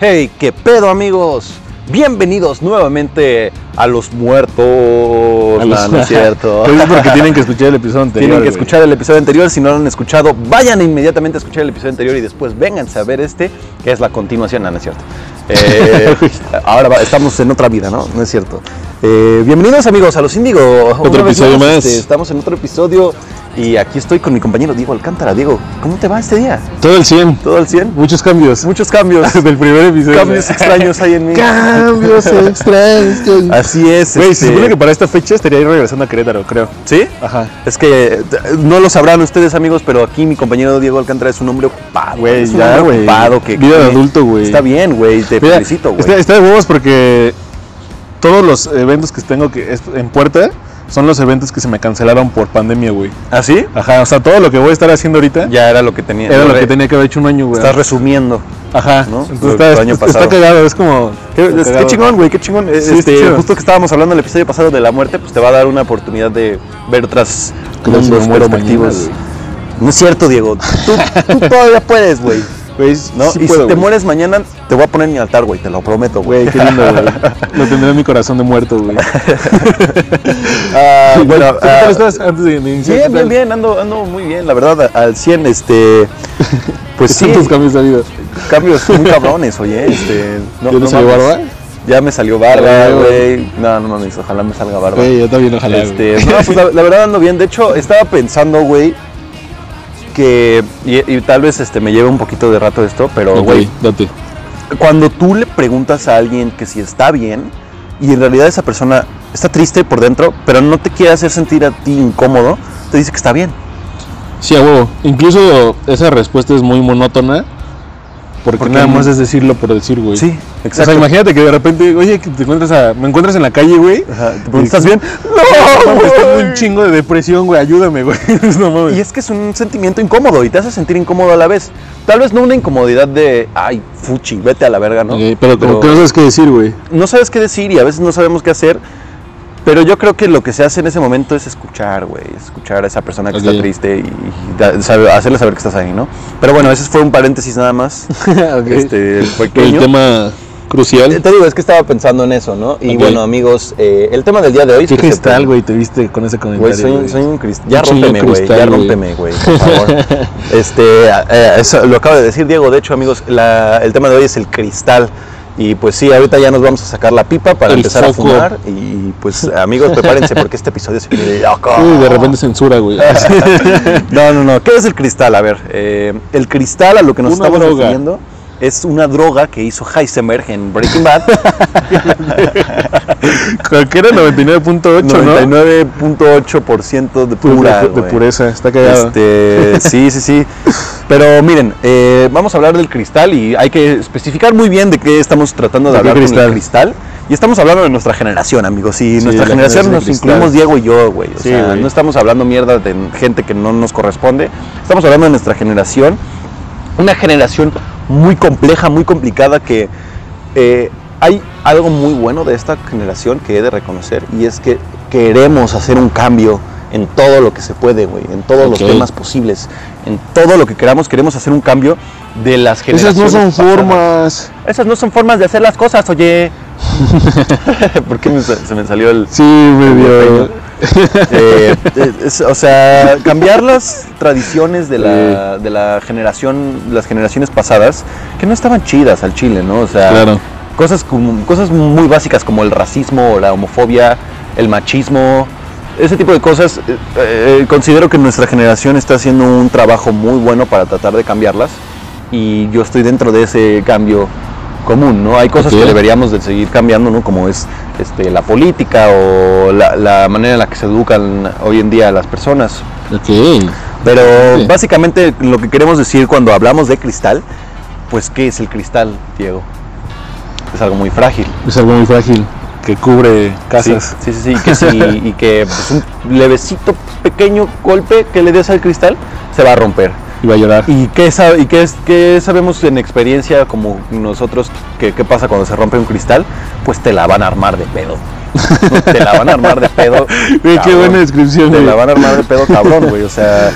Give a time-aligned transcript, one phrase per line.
[0.00, 1.50] Hey, qué pedo amigos.
[1.90, 5.60] Bienvenidos nuevamente a los muertos.
[5.60, 6.64] A los- No, no es cierto.
[6.66, 8.30] Es porque tienen que escuchar el episodio anterior.
[8.30, 8.62] Tienen que güey.
[8.62, 9.50] escuchar el episodio anterior.
[9.50, 12.98] Si no lo han escuchado, vayan inmediatamente a escuchar el episodio anterior y después vénganse
[12.98, 13.50] a ver este,
[13.82, 14.62] que es la continuación.
[14.62, 15.00] No, no es cierto.
[15.48, 16.16] Eh,
[16.64, 18.08] ahora va- estamos en otra vida, ¿no?
[18.14, 18.62] No es cierto.
[19.02, 20.98] Eh, bienvenidos amigos a Los Índigo.
[21.04, 21.84] Vez episodio más.
[21.84, 23.12] este, estamos en otro episodio
[23.56, 25.34] y aquí estoy con mi compañero Diego Alcántara.
[25.34, 26.60] Diego, ¿cómo te va este día?
[26.80, 27.36] Todo el 100.
[27.36, 27.94] ¿Todo al 100?
[27.94, 28.64] Muchos cambios.
[28.64, 29.32] Muchos cambios.
[29.44, 30.18] Del primer episodio.
[30.18, 31.34] cambios extraños hay en mí.
[31.34, 33.20] Cambios extraños.
[33.50, 34.16] Así es.
[34.16, 36.68] Güey, este, se supone que para esta fecha estaría ahí regresando a Querétaro, creo.
[36.84, 37.06] ¿Sí?
[37.22, 37.46] Ajá.
[37.64, 38.22] Es que eh,
[38.58, 42.18] no lo sabrán ustedes, amigos, pero aquí mi compañero Diego Alcántara es un hombre ocupado.
[42.18, 42.98] Güey, es un ya, hombre güey.
[43.00, 44.44] ocupado que Vida de adulto, güey.
[44.44, 45.22] Está bien, güey.
[45.22, 46.00] Te Mira, felicito, güey.
[46.00, 47.32] Está, está de huevos porque
[48.20, 50.50] todos los eventos que tengo que es- en puerta
[50.94, 53.10] son los eventos que se me cancelaron por pandemia, güey.
[53.32, 53.66] ¿Ah, sí?
[53.74, 56.04] Ajá, o sea, todo lo que voy a estar haciendo ahorita Ya era lo que
[56.04, 56.28] tenía.
[56.28, 57.58] era lo re- que tenía que haber hecho un año, güey.
[57.60, 58.40] Estás resumiendo.
[58.72, 59.22] Ajá, ¿no?
[59.22, 60.24] Entonces está, del año pasado.
[60.24, 61.10] está cagado, es como.
[61.34, 62.68] Qué, es- chingón, güey, qué chingón.
[62.80, 63.34] Sí, este, chido.
[63.36, 65.52] justo que estábamos hablando en el episodio pasado de la muerte, pues te va a
[65.52, 67.52] dar una oportunidad de ver otras
[67.84, 68.94] mundos perspectivas.
[68.94, 69.14] mañana,
[69.80, 70.56] no es cierto, Diego.
[70.86, 70.92] Tú,
[71.32, 72.40] tú todavía puedes, güey.
[72.76, 73.30] Güey, ¿no?
[73.30, 73.76] sí y puedo, si te güey.
[73.76, 76.42] mueres mañana, te voy a poner en mi altar, güey, te lo prometo, güey.
[76.42, 77.04] Güey, qué lindo, güey.
[77.54, 78.96] Lo tendré en mi corazón de muerto, güey.
[80.76, 82.96] Ah, bueno, ¿Tú qué tal ah, estás antes de, iniciar?
[82.96, 86.08] Bien, ¿Qué bien, bien, ando, ando muy bien, la verdad, al 100, este,
[86.98, 87.98] pues ¿Qué sí, tus cambios de vida?
[88.50, 91.38] cambios muy cabrones, oye, este, no, ¿Ya no salió barba?
[91.86, 94.96] Ya me salió barba, güey, no, no mames, ojalá me salga barba.
[94.96, 95.78] Güey, yo también, ojalá.
[95.78, 98.94] Este, no, pues la, la verdad ando bien, de hecho, estaba pensando, güey,
[100.14, 103.68] que, y, y tal vez este, me lleve un poquito de rato esto, pero, güey,
[103.82, 104.08] date.
[104.78, 107.50] cuando tú le preguntas a alguien que si está bien
[108.00, 109.04] y en realidad esa persona
[109.34, 112.56] está triste por dentro, pero no te quiere hacer sentir a ti incómodo,
[112.90, 113.50] te dice que está bien.
[114.40, 114.88] Sí, a huevo.
[115.02, 117.44] Incluso esa respuesta es muy monótona.
[118.44, 120.18] Porque, Porque nada más es decirlo por decir, güey.
[120.18, 120.26] Sí,
[120.62, 120.90] O exacto.
[120.90, 123.78] sea, imagínate que de repente, oye, que te encuentras a, me encuentras en la calle,
[123.78, 124.04] güey.
[124.12, 125.00] Ajá, te preguntas, ¿estás bien?
[125.24, 127.58] No, mames, tengo un chingo de depresión, güey.
[127.58, 128.18] Ayúdame, güey.
[128.58, 128.98] no mames.
[128.98, 131.70] Y es que es un sentimiento incómodo y te hace sentir incómodo a la vez.
[132.04, 135.14] Tal vez no una incomodidad de, ay, fuchi, vete a la verga, ¿no?
[135.14, 136.74] Ok, pero como que no sabes qué decir, güey.
[136.90, 138.78] no sabes qué decir y a veces no sabemos qué hacer.
[139.64, 142.24] Pero yo creo que lo que se hace en ese momento es escuchar, güey.
[142.36, 145.92] Escuchar a esa persona que está triste y, da- sabe- hacerle saber que estás ahí,
[145.92, 146.06] ¿no?
[146.40, 148.06] Pero bueno, ese fue un paréntesis nada más.
[148.58, 148.66] Ok.
[148.68, 149.80] este, El pequeño.
[149.80, 150.30] tema
[150.68, 151.22] crucial.
[151.22, 152.78] Te digo, es que estaba pensando en eso, ¿no?
[152.80, 154.84] Y bueno, amigos, eh, el tema del día de hoy...
[154.84, 156.74] es ¿Qué que cristal, güey, te viste con ese comentario?
[156.74, 157.08] Güey, soy, güey?
[157.08, 157.68] soy un cristal.
[157.68, 158.46] Ya rómpeme, güey.
[158.48, 158.66] Ya güey.
[158.66, 159.86] rómpeme, güey, por favor.
[160.52, 162.70] este, eh, eso lo acaba de decir Diego.
[162.70, 165.08] De hecho, amigos, la- el tema de hoy es el cristal.
[165.56, 168.28] Y pues sí, ahorita ya nos vamos a sacar la pipa para El empezar foco.
[168.28, 168.58] a fumar.
[168.66, 171.70] Y pues, amigos, prepárense porque este episodio se viene de loco.
[171.80, 172.98] Uy, de repente censura, güey.
[174.10, 174.62] No, no, no.
[174.62, 175.34] ¿Qué es el cristal?
[175.34, 177.76] A ver, eh, el cristal a lo que nos Una estamos droga.
[177.84, 178.18] refiriendo
[178.60, 181.22] es una droga que hizo Heisenberg en Breaking Bad.
[183.68, 185.40] Creo que era 99.8, ¿no?
[185.40, 189.08] 99.8% de Pura, de, pureza, está cagado.
[189.08, 190.46] Este, sí, sí, sí.
[191.08, 194.98] Pero miren, eh, vamos a hablar del cristal y hay que especificar muy bien de
[194.98, 196.46] qué estamos tratando de ¿De qué hablar con cristal?
[196.46, 196.94] el cristal.
[197.28, 199.00] Y estamos hablando de nuestra generación, amigos.
[199.00, 200.28] Y Sí, nuestra generación nos cristal.
[200.30, 201.30] incluimos Diego y yo, güey.
[201.34, 201.80] O Sí, sea, güey.
[201.80, 204.50] no estamos hablando mierda de gente que no nos corresponde.
[204.82, 206.18] Estamos hablando de nuestra generación.
[206.98, 207.72] Una generación
[208.08, 209.88] muy compleja, muy complicada que
[210.54, 214.78] eh, hay algo muy bueno de esta generación que he de reconocer y es que
[215.10, 216.60] queremos hacer un cambio
[216.92, 219.68] en todo lo que se puede, güey, en todos los temas posibles,
[220.06, 221.96] en todo lo que queramos queremos hacer un cambio
[222.44, 223.32] de las Esas generaciones.
[223.32, 223.74] no son pasadas.
[223.76, 224.50] formas.
[224.66, 226.52] Esas no son formas de hacer las cosas, oye.
[228.08, 230.44] ¿Por qué me se me salió el Sí, medio.
[230.44, 230.50] eh,
[231.30, 231.74] eh,
[232.24, 238.04] es- o sea, cambiar las tradiciones de la, de la generación, las generaciones pasadas,
[238.38, 239.80] que no estaban chidas al chile, ¿no?
[239.80, 240.40] O sea, Claro.
[240.76, 244.16] cosas, como- cosas muy básicas como el racismo la homofobia,
[244.56, 245.46] el machismo,
[245.98, 246.78] ese tipo de cosas.
[246.88, 251.24] eh, eh, considero que nuestra generación está haciendo un trabajo muy bueno para tratar de
[251.24, 251.70] cambiarlas
[252.32, 254.28] y yo estoy dentro de ese cambio
[254.84, 255.38] común, ¿no?
[255.38, 257.22] Hay cosas que deberíamos de seguir cambiando, ¿no?
[257.22, 257.66] Como es
[257.98, 262.12] este, la política o la, la manera en la que se educan hoy en día
[262.12, 262.82] las personas.
[264.04, 264.22] Pero
[264.66, 267.42] básicamente lo que queremos decir cuando hablamos de cristal,
[268.10, 269.62] pues ¿qué es el cristal, Diego?
[270.74, 271.46] Es algo muy frágil.
[271.66, 272.44] Es algo muy frágil
[272.84, 274.14] que cubre casas.
[274.20, 278.52] Sí, sí, sí, y que, sí, y que pues, un levecito pequeño golpe que le
[278.52, 279.16] des al cristal
[279.56, 280.10] se va a romper.
[280.46, 280.84] Va a llorar.
[280.86, 285.66] ¿Y qué, y qué, es, qué sabemos en experiencia como nosotros que qué pasa cuando
[285.66, 286.44] se rompe un cristal?
[286.84, 288.16] Pues te la van a armar de pedo.
[288.16, 289.02] ¿no?
[289.02, 290.26] Te la van a armar de pedo.
[290.62, 290.98] Güey, qué cabrón.
[290.98, 291.86] buena descripción, Te güey.
[291.86, 293.22] la van a armar de pedo cabrón, güey.
[293.22, 293.72] O sea,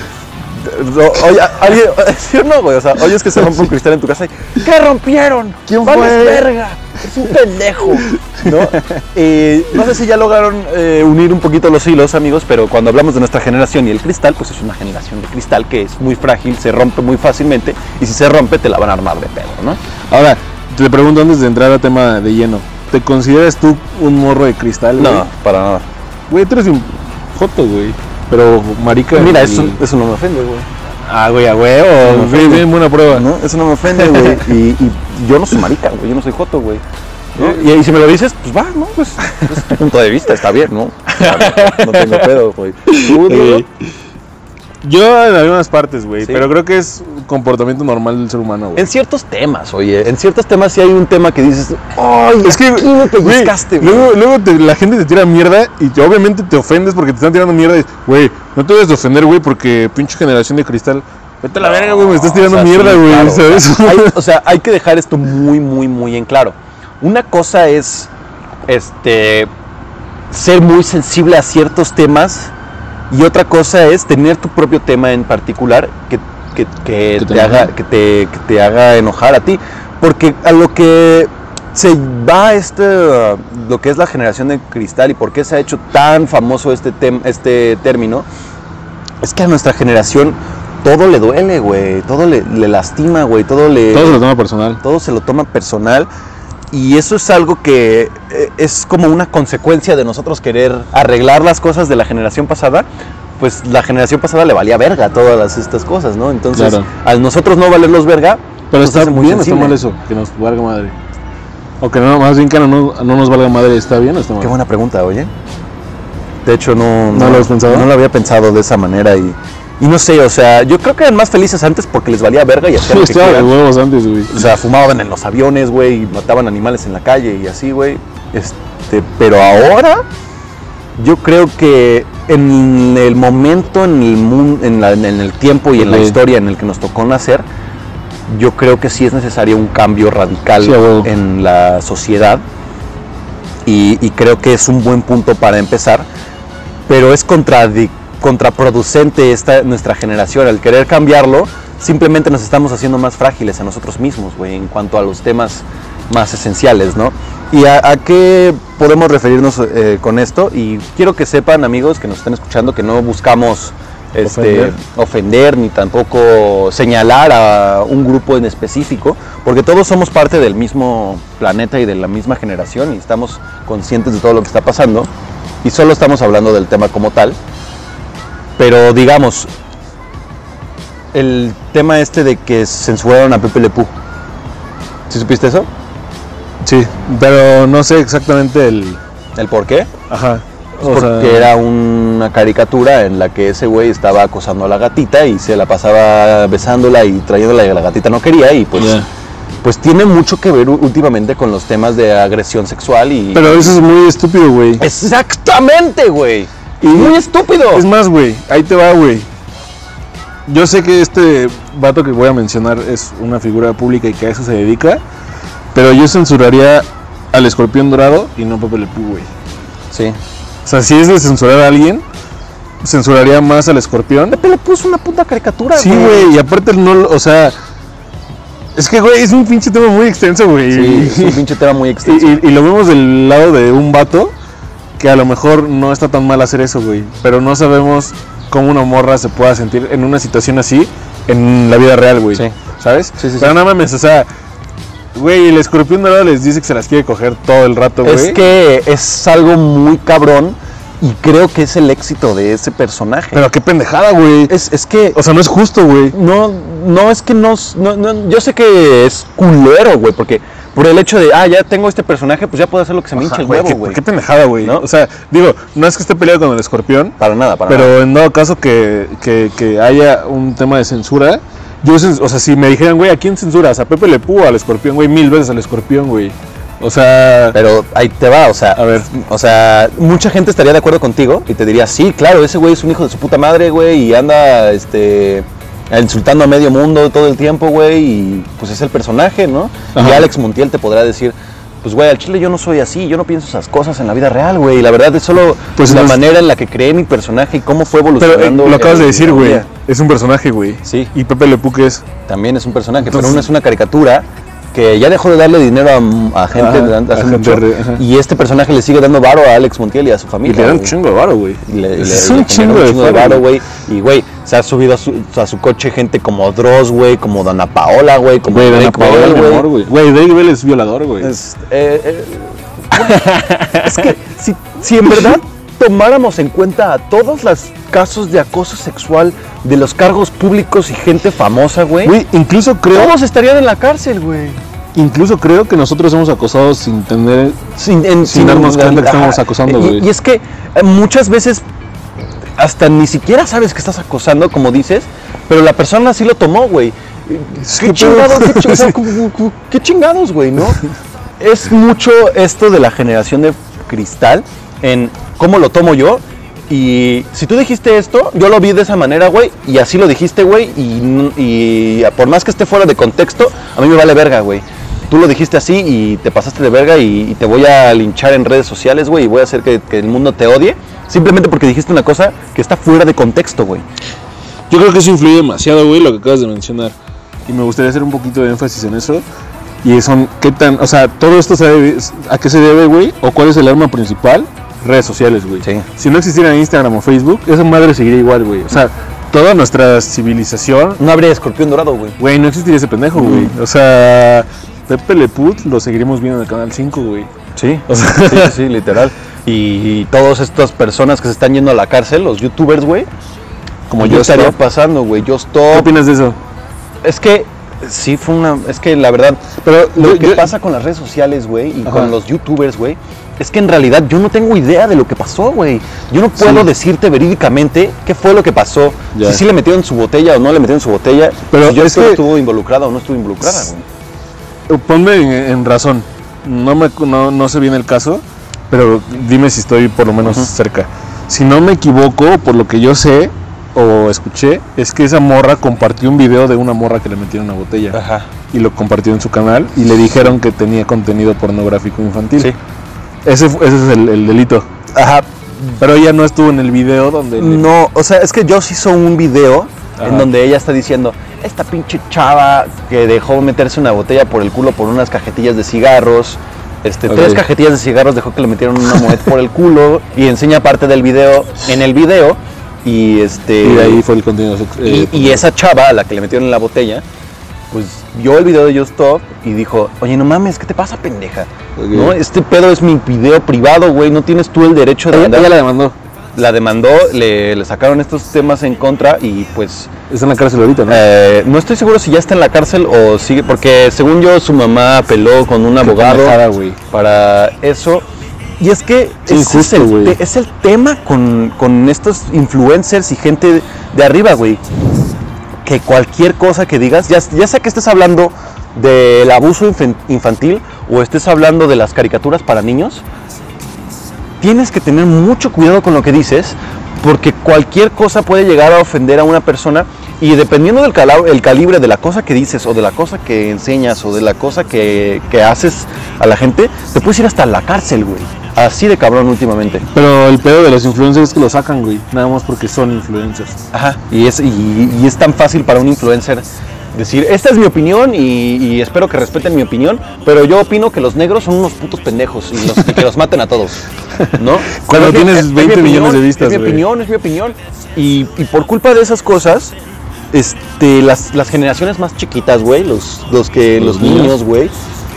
[1.25, 1.87] oye, alguien,
[2.19, 2.76] ¿sí o no, güey?
[2.76, 5.55] O sea, oyes que se rompe un cristal en tu casa y ¿qué rompieron?
[5.66, 6.25] ¿Quién Vales fue?
[6.25, 6.69] verga!
[7.05, 7.93] Es un pendejo,
[8.44, 8.69] ¿no?
[9.14, 13.20] Sé si ya lograron eh, unir un poquito los hilos, amigos, pero cuando hablamos de
[13.20, 16.56] nuestra generación y el cristal, pues es una generación de cristal que es muy frágil,
[16.58, 19.46] se rompe muy fácilmente y si se rompe te la van a armar de pedo,
[19.62, 19.76] ¿no?
[20.11, 20.37] Ahora,
[20.76, 22.61] te pregunto antes de entrar al tema de lleno.
[22.90, 24.99] ¿Te consideras tú un morro de cristal?
[24.99, 25.12] güey?
[25.12, 25.81] No, para nada.
[26.31, 26.82] Güey, tú eres un
[27.38, 27.93] joto, güey.
[28.30, 29.16] Pero marica.
[29.20, 30.58] Mira, y- eso, eso no me ofende, güey.
[31.10, 32.26] Ah, güey, a huevo.
[32.30, 33.19] Bien, bien, buena prueba.
[33.19, 34.36] No, eso no me ofende, güey.
[34.48, 34.52] Y,
[34.84, 34.90] y
[35.28, 36.10] yo no soy marica, güey.
[36.10, 36.78] Yo no soy joto, güey.
[37.38, 37.62] ¿no?
[37.62, 38.86] Y, y si me lo dices, pues va, ¿no?
[38.96, 39.08] Pues
[39.56, 40.90] es tu punto de vista, está bien, ¿no?
[41.86, 42.72] No tengo pedo, güey.
[42.84, 43.64] ¿Tú,
[44.84, 46.25] Yo en algunas partes, güey.
[46.25, 46.32] Sí.
[46.32, 48.80] Pero creo que es comportamiento normal del ser humano, güey.
[48.80, 50.08] En ciertos temas, oye.
[50.08, 52.42] En ciertos temas sí hay un tema que dices, ¡ay!
[52.46, 53.90] Es que, me güey, pellizcaste, güey.
[53.92, 57.16] luego, luego te- la gente te tira mierda y te- obviamente te ofendes porque te
[57.16, 57.76] están tirando mierda.
[57.78, 61.02] y, Güey, no te debes de ofender, güey, porque pinche generación de cristal.
[61.42, 63.30] Vete a la verga, güey, me estás tirando O sea, mierda, sí, güey, claro.
[63.30, 63.80] ¿sabes?
[63.80, 66.52] Hay- o sea, hay que dejar esto muy, muy, muy en claro.
[67.02, 68.08] Una cosa es,
[68.69, 69.46] este,
[70.30, 72.50] ser muy sensible a ciertos temas
[73.10, 76.19] y otra cosa es tener tu propio tema en particular que,
[76.55, 77.75] que- que Que te te, haga, enoje.
[77.75, 79.58] que, te, que te haga enojar a ti.
[80.00, 81.26] Porque a lo que
[81.72, 81.96] se
[82.28, 82.84] va este,
[83.69, 86.72] lo que es la generación de cristal y por qué se ha hecho tan famoso
[86.72, 88.25] este, tem- este término,
[89.22, 90.34] es que a nuestra generación
[90.84, 92.02] todo le duele, güey.
[92.02, 93.43] Todo le, le lastima, güey.
[93.44, 93.93] Todo le.
[93.93, 94.78] Todo se lo toma personal.
[94.82, 96.06] todo se lo toma personal.
[96.73, 101.61] Y eso es algo que eh, es como una consecuencia de nosotros querer arreglar las
[101.61, 102.85] cosas de la generación pasada.
[103.41, 106.31] Pues la generación pasada le valía verga todas las- estas cosas, ¿no?
[106.31, 106.85] Entonces, Claro.
[107.05, 108.37] al nosotros no valerlos verga,
[108.70, 109.61] Pero está muy bien o está sensible.
[109.61, 110.91] mal eso, que nos valga madre.
[111.81, 114.21] O que no, más bien que no, no, no nos valga madre, ¿está bien o
[114.21, 114.43] está mal?
[114.43, 115.25] Qué buena pregunta, oye.
[116.44, 117.76] De hecho, no, ¿No lo habías pensado?
[117.76, 119.32] No lo había pensado de esa manera y,
[119.80, 122.44] y no sé, o sea, yo creo que eran más felices antes porque les valía
[122.44, 123.44] verga y hacían lo que quieran.
[123.46, 124.25] huevos antes, güey.
[124.34, 127.70] O sea, fumaban en los aviones, güey, y mataban animales en la calle y así,
[127.70, 127.96] güey.
[128.32, 130.02] Este, pero ahora
[131.04, 135.82] yo creo que en el momento, en el mundo, en, la- en el tiempo y
[135.82, 137.40] en la historia en el que nos tocó nacer,
[138.38, 140.72] yo creo que sí es necesario un cambio radical Sí,
[141.08, 142.38] en la sociedad.
[143.64, 146.00] Y, y creo que es un buen punto para empezar.
[146.88, 147.90] Pero es contradi-
[148.20, 150.47] contraproducente esta, nuestra generación.
[150.47, 151.47] Al querer cambiarlo,
[151.81, 155.62] simplemente nos estamos haciendo más frágiles a nosotros mismos, güey, en cuanto a los temas
[156.12, 157.12] más esenciales, ¿no?
[157.53, 160.50] ¿Y a, a qué podemos referirnos eh, con esto?
[160.55, 163.73] Y quiero que sepan, amigos, que nos están escuchando, que no buscamos
[164.15, 164.73] este, Ofender.
[164.97, 171.21] ofender ni tampoco señalar a un grupo en específico, porque todos somos parte del mismo
[171.38, 175.05] planeta y de la misma generación y estamos conscientes de todo lo que está pasando
[175.62, 177.35] y solo estamos hablando del tema como tal.
[178.58, 179.46] Pero digamos,
[181.14, 183.87] el tema este de que censuraron a Pepe Le Pew.
[185.08, 185.64] ¿Sí supiste eso?
[186.64, 186.84] Sí,
[187.19, 188.96] pero no sé exactamente el...
[189.37, 189.87] ¿El por qué?
[190.10, 190.40] Ajá.
[190.81, 195.26] Es porque era una caricatura en la que ese güey estaba acosando a la gatita
[195.26, 198.84] y se la pasaba besándola y trayéndola y la gatita no quería y pues,
[199.62, 203.32] pues tiene mucho que ver últimamente con los temas de agresión sexual y...
[203.34, 204.78] Pero eso es muy estúpido, güey.
[204.81, 206.47] Exactamente, güey.
[206.82, 207.73] Y- muy estúpido.
[207.76, 209.20] Es más, güey, ahí te va, güey.
[210.49, 214.26] Yo sé que este vato que voy a mencionar es una figura pública y que
[214.26, 214.99] a eso se dedica,
[215.75, 216.82] pero yo censuraría
[217.32, 219.23] al escorpión dorado y no a Pepe Le Pew, güey.
[219.90, 220.06] Sí.
[220.64, 222.00] O sea, si es de censurar a alguien,
[222.85, 224.30] censuraría más al escorpión.
[224.30, 227.52] Pepe Le Pew es una puta caricatura, Sí, güey, y aparte no, o sea,
[228.76, 230.73] es que, güey, es un pinche tema muy extenso, güey.
[230.73, 232.26] Sí, es un pinche tema muy Y, extenso.
[232.26, 234.30] y- y lo vemos del lado de un vato
[234.99, 237.05] que a lo mejor no está tan mal hacer eso, güey.
[237.23, 238.12] Pero no sabemos
[238.50, 240.87] cómo una morra se pueda sentir en una situación así
[241.28, 242.37] en la vida real, güey.
[242.37, 242.49] Sí.
[242.81, 243.12] ¿Sabes?
[243.21, 243.37] Sí, sí.
[243.40, 244.25] Pero no mames, o sea,
[245.17, 248.14] güey, el escorpión dorado les dice que se las quiere coger todo el rato, güey.
[248.14, 250.55] Es que es algo muy cabrón
[251.00, 253.31] y creo que es el éxito de ese personaje.
[253.33, 254.47] Pero qué pendejada, güey.
[254.50, 256.12] es, es que O sea, no es justo, güey.
[256.17, 256.52] no,
[256.87, 260.40] no es que no, no- no- yo sé que es culero, güey, porque
[260.75, 263.08] por el hecho de, ah, ya tengo este personaje, pues ya puedo hacer lo que
[263.08, 263.92] se me hinche el huevo, qué- güey.
[263.94, 264.64] Qué pendejada, güey.
[264.66, 264.78] ¿No?
[264.78, 267.82] O sea, digo, no es que esté peleado con el escorpión, Para nada, para nada.
[267.82, 271.40] Pero en dado caso que, que- que haya un tema de censura,
[271.82, 273.78] yo, o sea, si me dijeran, güey, ¿a quién censuras?
[273.80, 275.08] ¿A Pepe Le o al escorpión, güey?
[275.08, 276.30] Mil veces al escorpión, güey.
[276.80, 279.00] O sea, Pero ahí te va, o sea, A ver.
[279.28, 282.72] o sea, mucha gente estaría de acuerdo contigo y te diría, sí, claro, ese güey
[282.75, 285.42] es un hijo de su puta madre, güey, y anda, este,
[285.97, 289.71] insultando a medio mundo todo el tiempo, güey, y pues es el personaje, ¿no?
[289.95, 290.11] Y.
[290.12, 291.33] Alex Montiel te podrá decir,
[291.83, 294.12] pues, güey, al chile yo no soy así, yo no pienso esas cosas en la
[294.14, 294.83] vida real, güey.
[294.83, 297.85] La verdad es solo Pues la manera en la que creé mi personaje y cómo
[297.87, 298.68] fue Pero eh, evolucionando.
[298.68, 299.61] lo acabas de decir, güey.
[299.87, 300.76] Es un personaje, güey.
[300.83, 301.09] Sí.
[301.14, 302.02] Y Pepe Le Pew, ¿qué es?
[302.26, 304.23] También es un personaje, Entonces- pero uno es una caricatura
[304.75, 305.88] que ya dejó de darle dinero
[306.34, 309.80] a, a gente Ajá, a gente y este personaje le sigue dando varo a Alex
[309.80, 310.56] Montiel y a su Y familia.
[310.60, 311.56] le dan un chingo de varo, güey.
[311.72, 313.60] Y y le- Es un chingo de varo, varo, güey.
[313.88, 317.42] Y, güey, se ha subido a su, a su coche gente como Dross, güey, como
[317.44, 319.84] Dana Paola, güey, como Dana Drake Bell, güey.
[319.84, 320.12] güey.
[320.12, 321.25] Drake Bell es violador, güey.
[321.25, 322.25] Es, eh, eh,
[323.87, 325.38] es que si, si en verdad
[325.78, 329.32] tomáramos en cuenta a todos los casos de acoso sexual
[329.64, 333.76] de los cargos públicos y gente famosa, güey, Güey, incluso creo, todos estarían en la
[333.76, 334.50] cárcel, güey.
[334.97, 337.52] incluso creo que nosotros hemos acosado sin tener...
[337.76, 340.04] Sin, en- Sin darnos cuenta que estamos acosando, güey.
[340.04, 340.40] Y, es que
[340.75, 341.62] eh, muchas veces
[342.56, 345.04] hasta ni siquiera sabes que estás acosando, como dices,
[345.49, 346.92] pero la persona sí lo tomó, güey.
[347.61, 348.52] Es ¿Qué que chingados, pedo.
[348.54, 348.92] qué, chi- o sea, Sí.
[348.92, 350.64] cu- cu- qué chingados, güey, no?
[351.40, 353.52] Es mucho esto de la generación de
[353.87, 354.42] cristal
[354.82, 355.08] en
[355.38, 356.18] cómo lo tomo yo.
[356.71, 360.07] Y si tú dijiste esto, yo lo vi de esa manera, güey, y así lo
[360.07, 364.12] dijiste, güey, y, y por más que esté fuera de contexto, a mí me vale
[364.12, 364.61] verga, güey.
[365.09, 368.35] Tú lo dijiste así y te pasaste de verga y, y te voy a linchar
[368.35, 370.76] en redes sociales, güey, y voy a hacer que, que el mundo te odie,
[371.09, 373.80] simplemente porque dijiste una cosa que está fuera de contexto, güey.
[374.71, 376.92] Yo creo que eso influye demasiado, güey, lo que acabas de mencionar.
[377.49, 379.23] Y me gustaría hacer un poquito de énfasis en eso.
[379.83, 381.97] Y son, ¿qué tan, o sea, todo esto se debe-
[382.28, 383.14] a qué se debe, güey?
[383.23, 384.45] ¿O cuál es el arma principal?
[384.87, 385.62] Redes sociales, güey.
[385.62, 385.80] Sí.
[385.97, 388.62] Si no existiera Instagram o Facebook, esa madre seguiría igual, güey.
[388.62, 388.88] O sea,
[389.32, 392.12] toda nuestra civilización, No habría escorpión dorado, güey.
[392.18, 393.49] güey, no existiría ese pendejo, güey.
[393.61, 394.44] O sea,
[394.87, 397.25] Pepe Le Put lo seguiríamos viendo en el canal 5, güey.
[397.56, 399.11] Sí, sí, sí, sí, literal.
[399.47, 399.52] Y,
[400.00, 403.04] y todas estas personas que se están yendo a la cárcel, los youtubers, güey,
[403.88, 404.56] como yo estaría Stop.
[404.58, 405.78] pasando, güey, yo ¿Qué stop.
[405.80, 406.35] opinas de eso?
[407.04, 407.44] Es que
[407.88, 410.99] sí fue una, es que la verdad, Pero lo que yo- pasa con las redes
[410.99, 411.90] sociales, güey, y Ajá.
[411.90, 412.97] con los youtubers, güey,
[413.38, 415.80] es que en realidad yo no tengo idea de lo que pasó, güey.
[416.12, 416.66] Yo no puedo Sí.
[416.66, 419.30] decirte verídicamente qué fue lo que pasó, Ya.
[419.33, 421.85] si sí le metieron su botella o no le metieron su botella, Pero si yo
[421.85, 423.61] es que- estuvo involucrada o no estuvo involucrada,
[424.68, 424.80] güey.
[424.87, 426.02] Ponme en, en razón.
[426.47, 428.21] No, me, no, no sé bien el caso,
[428.71, 430.87] pero dime si estoy por lo menos cerca.
[431.26, 433.30] Si no me equivoco, por lo que yo sé
[433.75, 437.49] o escuché, es que esa morra compartió un video de una morra que le metieron
[437.49, 437.92] una botella.
[437.97, 438.25] Ajá.
[438.52, 442.40] Y lo compartió en su canal y le dijeron que tenía contenido pornográfico infantil.
[442.42, 442.52] Sí.
[443.25, 444.62] Ese, ese es el, el delito.
[444.94, 445.20] Ajá,
[445.80, 447.38] Pero ella no estuvo en el video donde...
[447.42, 450.06] le- No, o sea, es que Joss hizo un video Ajá.
[450.08, 454.50] en donde ella está diciendo, esta pinche chava que dejó meterse una botella por el
[454.50, 456.38] culo por unas cajetillas de cigarros,
[456.84, 460.26] este, tres cajetillas de cigarros dejó que le metieron una moneda por el culo y
[460.28, 462.37] enseña parte del video en el video
[462.84, 466.04] y este Y ahí fue el contenido sex- y, eh, y esa chava a la
[466.04, 467.02] que le metieron en la botella
[467.72, 467.84] pues
[468.18, 471.46] vio el video de Just Stop y dijo, oye, no mames, ¿qué te pasa, pendeja?
[471.78, 472.12] ¿No?
[472.12, 475.48] Este pedo es mi video privado, güey, no tienes tú el derecho de Ella, ella
[475.48, 475.92] la demandó.
[476.37, 480.60] la demandó, le, le sacaron estos temas en contra y pues Está en la cárcel
[480.60, 480.90] ahorita, ¿no?
[480.94, 484.40] eh, no estoy seguro si ya está en la cárcel o sigue, porque según yo
[484.40, 486.25] su mamá apeló con un abogado
[486.90, 488.02] para eso.
[488.60, 493.12] Y es que Sí, ese injusto, es, el, es el tema con, con estos influencers
[493.12, 493.62] y gente
[493.94, 494.58] de arriba, güey.
[495.68, 498.32] Que cualquier cosa que digas, ya, sea que estés hablando
[498.80, 499.70] del abuso
[500.08, 503.02] infantil o estés hablando de las caricaturas para niños,
[504.40, 506.54] tienes que tener mucho cuidado con lo que dices,
[507.02, 509.84] porque cualquier cosa puede llegar a ofender a una persona
[510.22, 514.02] y dependiendo del calibre de la cosa que dices o de la cosa que enseñas
[514.06, 515.87] o de la cosa que, que haces
[516.18, 518.48] a la gente, te puedes ir hasta la cárcel, güey.
[518.67, 519.81] Así de cabrón últimamente.
[519.95, 521.99] Pero el pedo de los influencers es que lo sacan, güey.
[522.12, 523.50] Nada más porque son influencers.
[523.73, 523.97] Ajá.
[524.11, 526.41] Y es, y, y es tan fácil para un influencer
[526.97, 530.91] decir, esta es mi opinión y, y espero que respeten mi opinión, pero yo opino
[530.91, 533.71] que los negros son unos putos pendejos y, los- y que los maten a todos.
[534.41, 534.59] ¿No?
[534.87, 537.15] Cuando Pero tienes es mi 20 opinión, millones de vistas, Es mi opinión, es mi
[537.15, 537.55] opinión.
[537.97, 539.75] Y, y por culpa de esas cosas,
[540.33, 544.69] este, las, las generaciones más chiquitas, güey, los, los que Los niños, güey,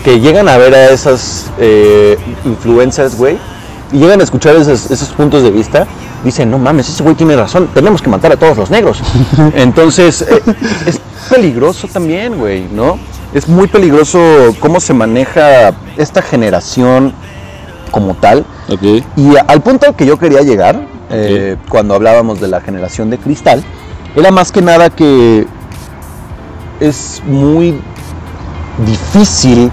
[0.03, 3.37] que llegan a ver a esas eh, influencers, güey,
[3.91, 5.85] y llegan a escuchar esos, esos puntos de vista,
[6.23, 9.01] dicen, no mames, ese güey tiene razón, tenemos que matar a todos los negros.
[9.55, 10.41] Entonces, eh,
[10.85, 12.97] es peligroso también, güey, ¿no?
[13.33, 14.19] Es muy peligroso
[14.59, 17.13] cómo se maneja esta generación
[17.91, 18.45] como tal.
[18.69, 19.03] Ok.
[19.15, 23.17] Y al punto al que yo quería llegar, eh, cuando hablábamos de la generación de
[23.17, 23.63] cristal,
[24.15, 25.45] era más que nada que
[26.79, 27.79] es muy
[28.85, 29.71] difícil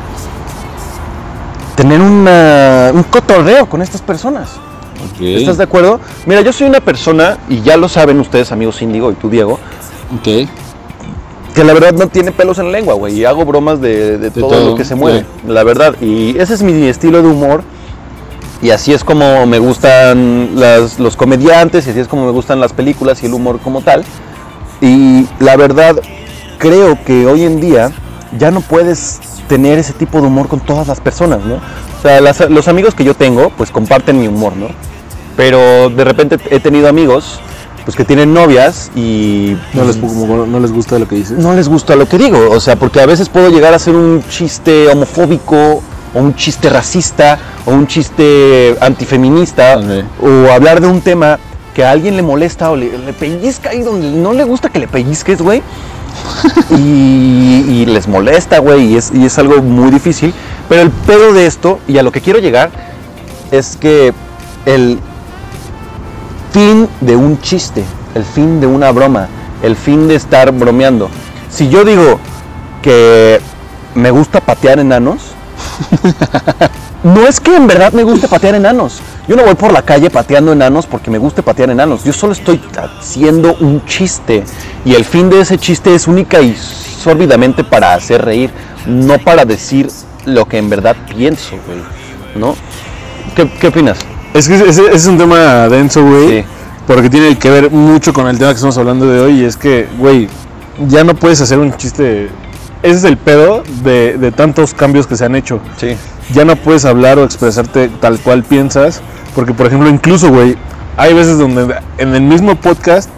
[1.79, 4.49] tener una- un cotorreo con estas personas.
[5.21, 6.01] ¿Estás de acuerdo?
[6.27, 9.61] Mira, yo soy una persona, y ya lo saben ustedes, amigos Índigo y tú, Diego,
[10.19, 10.49] Ok.
[11.55, 13.15] que la verdad no tiene pelos en la lengua, güey.
[13.21, 15.27] Y hago bromas de, de todo, todo, lo que se mueve, sí.
[15.47, 15.95] la verdad.
[16.01, 17.63] Y ese es mi estilo de humor.
[18.61, 22.59] Y así es como me gustan las- los comediantes, y así es como me gustan
[22.59, 24.03] las películas y el humor como tal.
[24.81, 25.95] Y la verdad,
[26.59, 27.93] creo que hoy en día
[28.37, 31.55] ya no puedes tener ese tipo de humor con todas las personas, ¿no?
[31.57, 34.69] O sea, las- los amigos que yo tengo, pues comparten mi humor, ¿no?
[35.37, 37.41] Pero de repente he tenido amigos,
[37.85, 41.39] pues que tienen novias y No les, como no les gusta lo que dices.
[41.39, 43.95] no les gusta lo que digo, o sea, porque a veces puedo llegar a hacer
[43.95, 45.83] un chiste homofóbico
[46.15, 50.05] o un chiste racista o un chiste antifeminista Ok.
[50.23, 51.39] o hablar de un tema
[51.75, 54.81] que a alguien le molesta o le, le pellizca ahí donde no le gusta que
[54.81, 55.63] le pellizques, güey.
[56.71, 60.35] Y, les molesta, güey, y es, y es algo muy difícil.
[60.69, 62.71] Pero el pedo de esto, y a lo que quiero llegar,
[63.51, 64.13] es que
[64.67, 64.99] el
[66.53, 67.85] fin de un chiste,
[68.15, 69.29] el fin de una broma,
[69.63, 71.09] el fin de estar bromeando.
[71.51, 72.19] Si yo digo
[72.83, 73.41] que
[73.95, 75.33] me gusta patear enanos,
[77.03, 79.01] no es que en verdad me guste patear enanos.
[79.29, 82.03] Yo no voy por la calle pateando enanos porque me guste patear enanos.
[82.03, 84.43] Yo solo estoy haciendo un chiste.
[84.87, 88.51] Y el fin de ese chiste es única y sórdidamente para hacer reír,
[88.87, 89.91] no para decir
[90.25, 91.79] lo que en verdad pienso, güey.
[92.37, 92.57] ¿No?
[93.37, 93.99] ¿Qué, qué opinas?
[94.33, 96.41] Es que ese es un tema denso, güey.
[96.41, 96.45] Sí.
[96.87, 99.43] Porque tiene que ver mucho con el tema que estamos hablando de hoy.
[99.43, 100.27] Y es que, güey,
[100.87, 102.31] ya no puedes hacer un chiste.
[102.83, 105.61] Ese es el pedo de, de tantos cambios que se han hecho.
[105.77, 105.99] Sí.
[106.35, 109.03] Ya no puedes hablar o expresarte tal cual piensas.
[109.35, 110.57] Porque, por ejemplo, incluso, güey,
[110.97, 113.09] hay veces donde en el mismo podcast,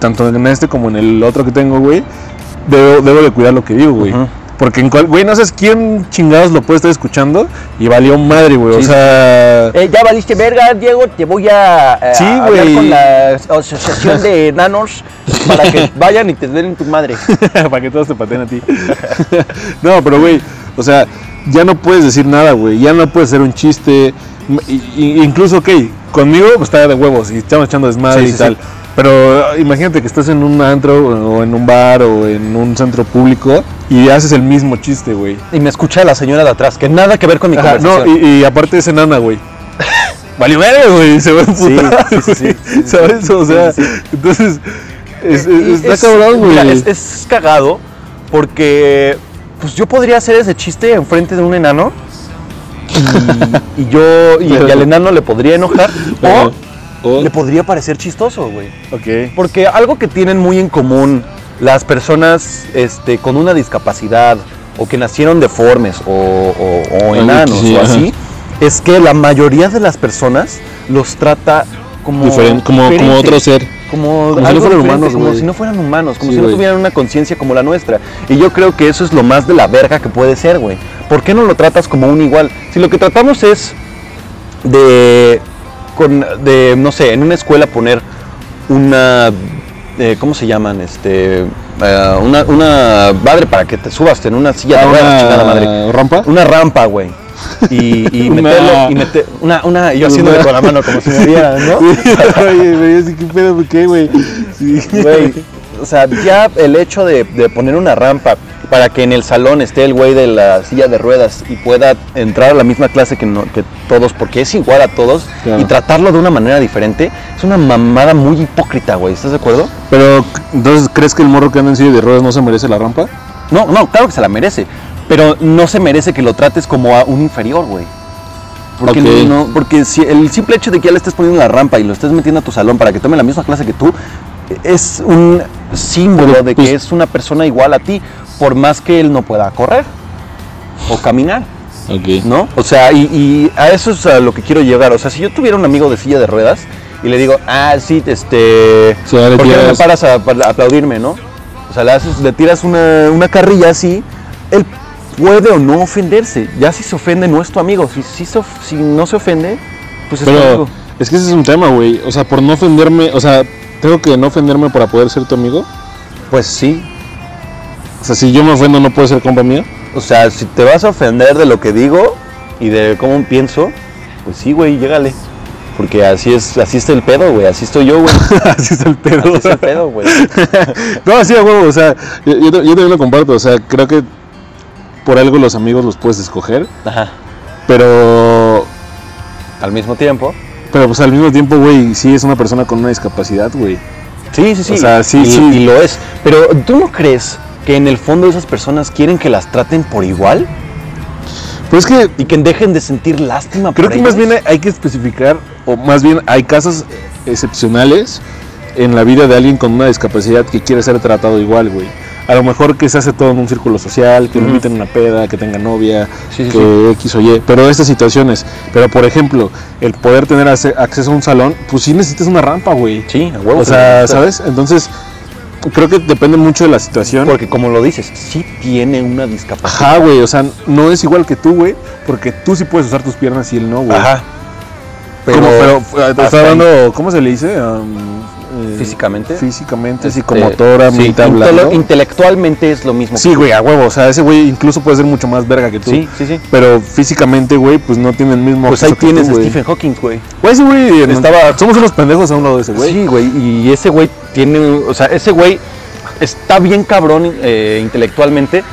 [0.00, 2.02] tanto en este como en el otro que tengo, güey,
[2.66, 4.12] debo, debo de cuidar lo que digo, güey.
[4.58, 7.46] Porque, en cual, güey, no sabes quién chingados lo puede estar escuchando
[7.78, 8.74] y valió madre, güey.
[8.74, 9.68] Sí, o sea.
[9.68, 12.74] Eh, ya valiste verga, Diego, te voy a, eh, Sí, a hablar güey.
[12.74, 15.04] con la asociación de enanos
[15.46, 17.14] para que vayan y te den tu madre.
[17.70, 18.60] para que todos te pateen a ti.
[19.82, 20.40] no, pero güey,
[20.76, 21.06] o sea,
[21.50, 22.78] ya no puedes decir nada, güey.
[22.78, 24.14] Ya no puedes hacer un chiste.
[24.96, 25.68] Incluso, ok,
[26.12, 28.54] conmigo pues está de huevos y estamos echando desmadre Sí, y sí, tal.
[28.56, 28.62] sí.
[28.96, 32.76] Pero eh, imagínate que estás en un antro o en un bar o en un
[32.76, 35.36] centro público y haces el mismo chiste, güey.
[35.52, 37.90] Y me escucha la señora de atrás, que nada que ver con mi Ajá, no,
[37.98, 38.24] conversación.
[38.24, 39.38] y, y aparte es enana, güey.
[40.38, 40.58] Valió
[40.96, 41.20] güey.
[41.20, 43.28] Se va a emputar, sí, sí, sí, sí, ¿Sabes?
[43.30, 43.72] O sea,
[44.12, 44.60] entonces.
[45.22, 46.82] Es, es- Y está es- cabrón, güey.
[46.86, 47.80] es cagado
[48.30, 49.16] porque
[49.60, 51.92] pues yo podría hacer ese chiste enfrente de un enano
[53.76, 55.90] y, y yo y, y al enano le podría enojar
[56.22, 56.52] o
[57.04, 58.68] O- le podría parecer chistoso, güey.
[58.90, 59.32] ok.
[59.36, 61.22] Porque algo que tienen muy en común
[61.60, 64.36] las personas este, con una discapacidad
[64.78, 67.92] o que nacieron deformes o, o- enanos sí, o ajá.
[67.92, 68.12] así,
[68.60, 71.64] es que la mayoría de las personas los trata
[72.04, 73.64] como como, como otro ser.
[73.90, 76.48] Como, como si no algo humanos, como si no fueran humanos, como Sí, si no
[76.50, 78.00] tuvieran una conciencia como la nuestra.
[78.28, 80.76] Y yo creo que eso es lo más de la verga que puede ser, güey.
[81.08, 82.50] ¿Por qué no lo tratas como un igual?
[82.72, 83.72] Si lo que tratamos es
[84.64, 85.40] de,
[85.96, 88.00] con, de no sé, en una escuela poner
[88.68, 89.30] una,
[89.98, 90.80] eh, ¿cómo se llaman?
[90.80, 95.20] Este, eh, una, una madre para que te subas en una silla de Ah, ruedas,
[95.22, 95.92] chingada madre.
[95.92, 96.22] rampa.
[96.26, 97.08] Una rampa, güey.
[97.70, 101.10] Y, y Una- meterlo, y meter, una, una, yo haciéndole con la mano como si
[101.10, 101.78] me vieran, ¿no?
[102.42, 104.10] Oye, güey, así que pedo, ¿por qué, güey?
[104.58, 104.80] Sí.
[105.02, 105.34] Güey,
[105.80, 108.36] o sea, ya el hecho de, de poner una rampa
[108.68, 111.94] para que en el salón esté el güey de la silla de ruedas y pueda
[112.14, 115.60] entrar a la misma clase que, no- que todos, porque es igual a todos, Claro.
[115.62, 119.14] y tratarlo de una manera diferente, es una mamada muy hipócrita, güey.
[119.14, 119.68] ¿Estás de acuerdo?
[119.88, 122.68] Pero, entonces, ¿crees que el morro que anda en silla de ruedas no se merece
[122.68, 123.06] la rampa?
[123.50, 124.66] No, no, claro que se la merece,
[125.08, 127.84] pero no se merece que lo trates como a un inferior, güey.
[128.78, 131.80] Porque, no, porque si el simple hecho de que ya le estés poniendo la rampa
[131.80, 133.92] y lo estés metiendo a tu salón para que tome la misma clase que tú,
[134.62, 135.42] es un
[135.74, 138.00] símbolo Pero, de pues- que es una persona igual a ti,
[138.38, 139.84] por más que él no pueda correr
[140.90, 141.42] o caminar,
[141.88, 142.24] Ok.
[142.24, 142.46] ¿no?
[142.54, 144.92] O sea, y, y a eso es a lo que quiero llegar.
[144.92, 146.60] O sea, si yo tuviera un amigo de silla de ruedas
[147.02, 151.16] y le digo, ah, sí, este, Sí, ¿por qué no me paras a, aplaudirme, no?
[151.68, 154.04] O sea, le, haces- le tiras una, una carrilla así,
[154.52, 154.64] él
[155.18, 156.48] puede o no ofenderse.
[156.58, 157.88] Ya si se ofende, no es tu amigo.
[157.92, 159.58] Si, si, se of- si no se ofende,
[160.08, 160.68] pues es tu amigo.
[160.98, 162.00] es que ese es un tema, güey.
[162.06, 163.42] O sea, por no ofenderme, o sea,
[163.82, 165.64] tengo que no ofenderme para poder ser tu amigo.
[166.30, 166.82] Pues sí.
[168.00, 169.64] O sea, si yo me ofendo, no puedo ser compa mío.
[169.94, 172.16] O sea, si te vas a ofender de lo que digo
[172.60, 173.70] y de cómo pienso,
[174.24, 175.12] pues sí, güey, llégale.
[175.76, 177.46] Porque así es, así está el pedo, güey.
[177.46, 178.12] Así estoy yo, güey.
[178.44, 179.20] Así está el pedo.
[179.20, 180.06] Así está el pedo, güey.
[181.04, 181.94] no, sí, a huevo, o sea,
[182.26, 183.32] yo, yo, yo también lo comparto.
[183.32, 184.02] O sea, creo que
[185.08, 186.66] por algo los amigos los puedes escoger.
[186.84, 187.08] Ajá.
[187.66, 188.66] Pero,
[189.62, 190.34] Al mismo tiempo.
[190.70, 193.78] pero pues al mismo tiempo, güey, sí es una persona con una discapacidad, güey.
[194.32, 194.74] Sí, sí, sí.
[194.74, 195.40] O sea, sí, y, sí.
[195.40, 195.98] y lo es.
[196.22, 200.04] Pero tú no crees que en el fondo esas personas quieren que las traten por
[200.04, 200.46] igual
[201.70, 204.58] Pues es que y que dejen de sentir lástima creo por que más bien hay
[204.58, 206.84] que especificar, o más bien hay casos
[207.24, 208.20] excepcionales
[208.76, 211.86] en la vida de alguien con una discapacidad que quiere ser tratado igual, güey.
[212.28, 214.50] A lo mejor que se hace todo en un círculo social, que lo Ujú.
[214.56, 217.86] inviten a una peda, que tenga novia, Sí, sí, que X o Y, pero estas
[217.86, 218.44] situaciones.
[218.72, 222.74] Pero por ejemplo, el poder tener acceso a un salón, pues sí necesitas una rampa,
[222.74, 223.02] güey.
[223.08, 223.60] Sí, a huevo.
[223.60, 224.06] O sea.
[224.06, 224.42] ¿sabes?
[224.46, 224.90] Entonces,
[225.72, 227.26] creo que depende mucho de la situación.
[227.26, 229.92] Porque como lo dices, sí tiene una discapacidad.
[229.92, 231.74] Ajá, güey, o sea, no es igual que tú, güey,
[232.06, 233.98] porque tú sí puedes usar tus piernas y él no, güey.
[233.98, 234.22] Ajá.
[235.24, 237.60] Pero, pero, eh, está hablando, ¿cómo se le dice?
[237.60, 238.22] Um,
[238.58, 239.34] eh, Físicamente.
[239.36, 241.72] Físicamente, Este, psicomotora, sí, hablando.
[241.72, 243.16] intelectualmente es lo mismo.
[243.16, 245.80] Sí, güey, a huevo, o sea, ese güey incluso puede ser mucho más verga que
[245.80, 245.90] tú.
[245.90, 246.40] Sí, sí, sí.
[246.50, 249.40] Pero físicamente, güey, pues no tiene el mismo Pues ahí tienes tú, a.
[249.40, 250.20] Stephen Hawking, güey.
[250.42, 252.92] Güey, ese güey Estaba- Somos unos pendejos a un lado de ese güey.
[252.92, 253.26] Sí, güey.
[253.36, 255.58] Y ese güey tiene, o sea, ese güey
[256.20, 258.64] está bien cabrón eh, intelectualmente,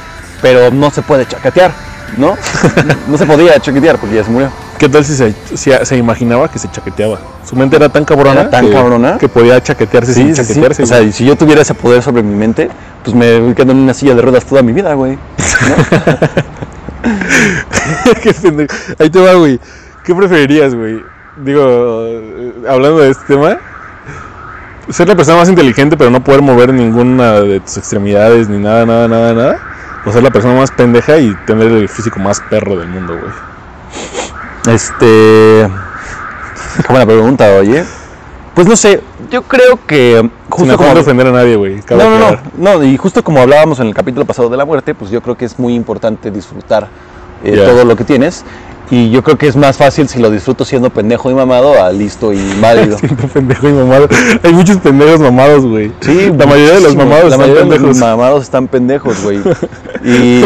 [0.41, 1.71] pero no se puede chaquetear,
[2.17, 2.35] ¿no?
[3.07, 4.49] no se podía chaquetear porque ya se murió.
[4.77, 7.19] ¿Qué tal si se, si se imaginaba que se chaqueteaba?
[7.47, 9.17] Su mente era tan cabrona, Era tan que, cabrona.
[9.17, 10.83] que podía chaquetearse sin chaquetearse.
[10.83, 12.69] O sea, si yo tuviera ese poder sobre mi mente,
[13.03, 15.17] pues me voy quedando en una silla de ruedas toda mi vida, güey.
[18.99, 19.59] Ahí te va, güey.
[20.03, 21.01] ¿Qué preferirías, güey?
[21.37, 23.57] Digo, eh, hablando de este tema,
[24.89, 28.85] ser la persona más inteligente pero no poder mover ninguna de tus extremidades ni nada,
[28.85, 29.59] nada, nada, nada.
[30.05, 33.31] O ser la persona más pendeja y tener el físico más perro del mundo, güey.
[34.67, 35.67] Este.
[36.77, 37.83] Qué buena pregunta, oye.
[38.53, 41.81] Pues no sé, yo creo que Sin justo afán como de ofender a nadie, güey.
[41.89, 44.95] No, no, no, no, y justo como hablábamos en el capítulo pasado de la muerte,
[44.95, 46.87] pues yo creo que es muy importante disfrutar
[47.43, 48.45] eh, todo lo que tienes.
[48.91, 51.91] Y yo creo que es más fácil si lo disfruto siendo pendejo y mamado a
[51.91, 52.97] listo y válido.
[52.99, 54.07] Siempre pendejo y mamado.
[54.43, 55.91] Hay muchos pendejos mamados, güey.
[56.01, 59.39] Sí, la mayoría de los mamados La están mayoría de los mamados están pendejos, güey.
[60.05, 60.43] Y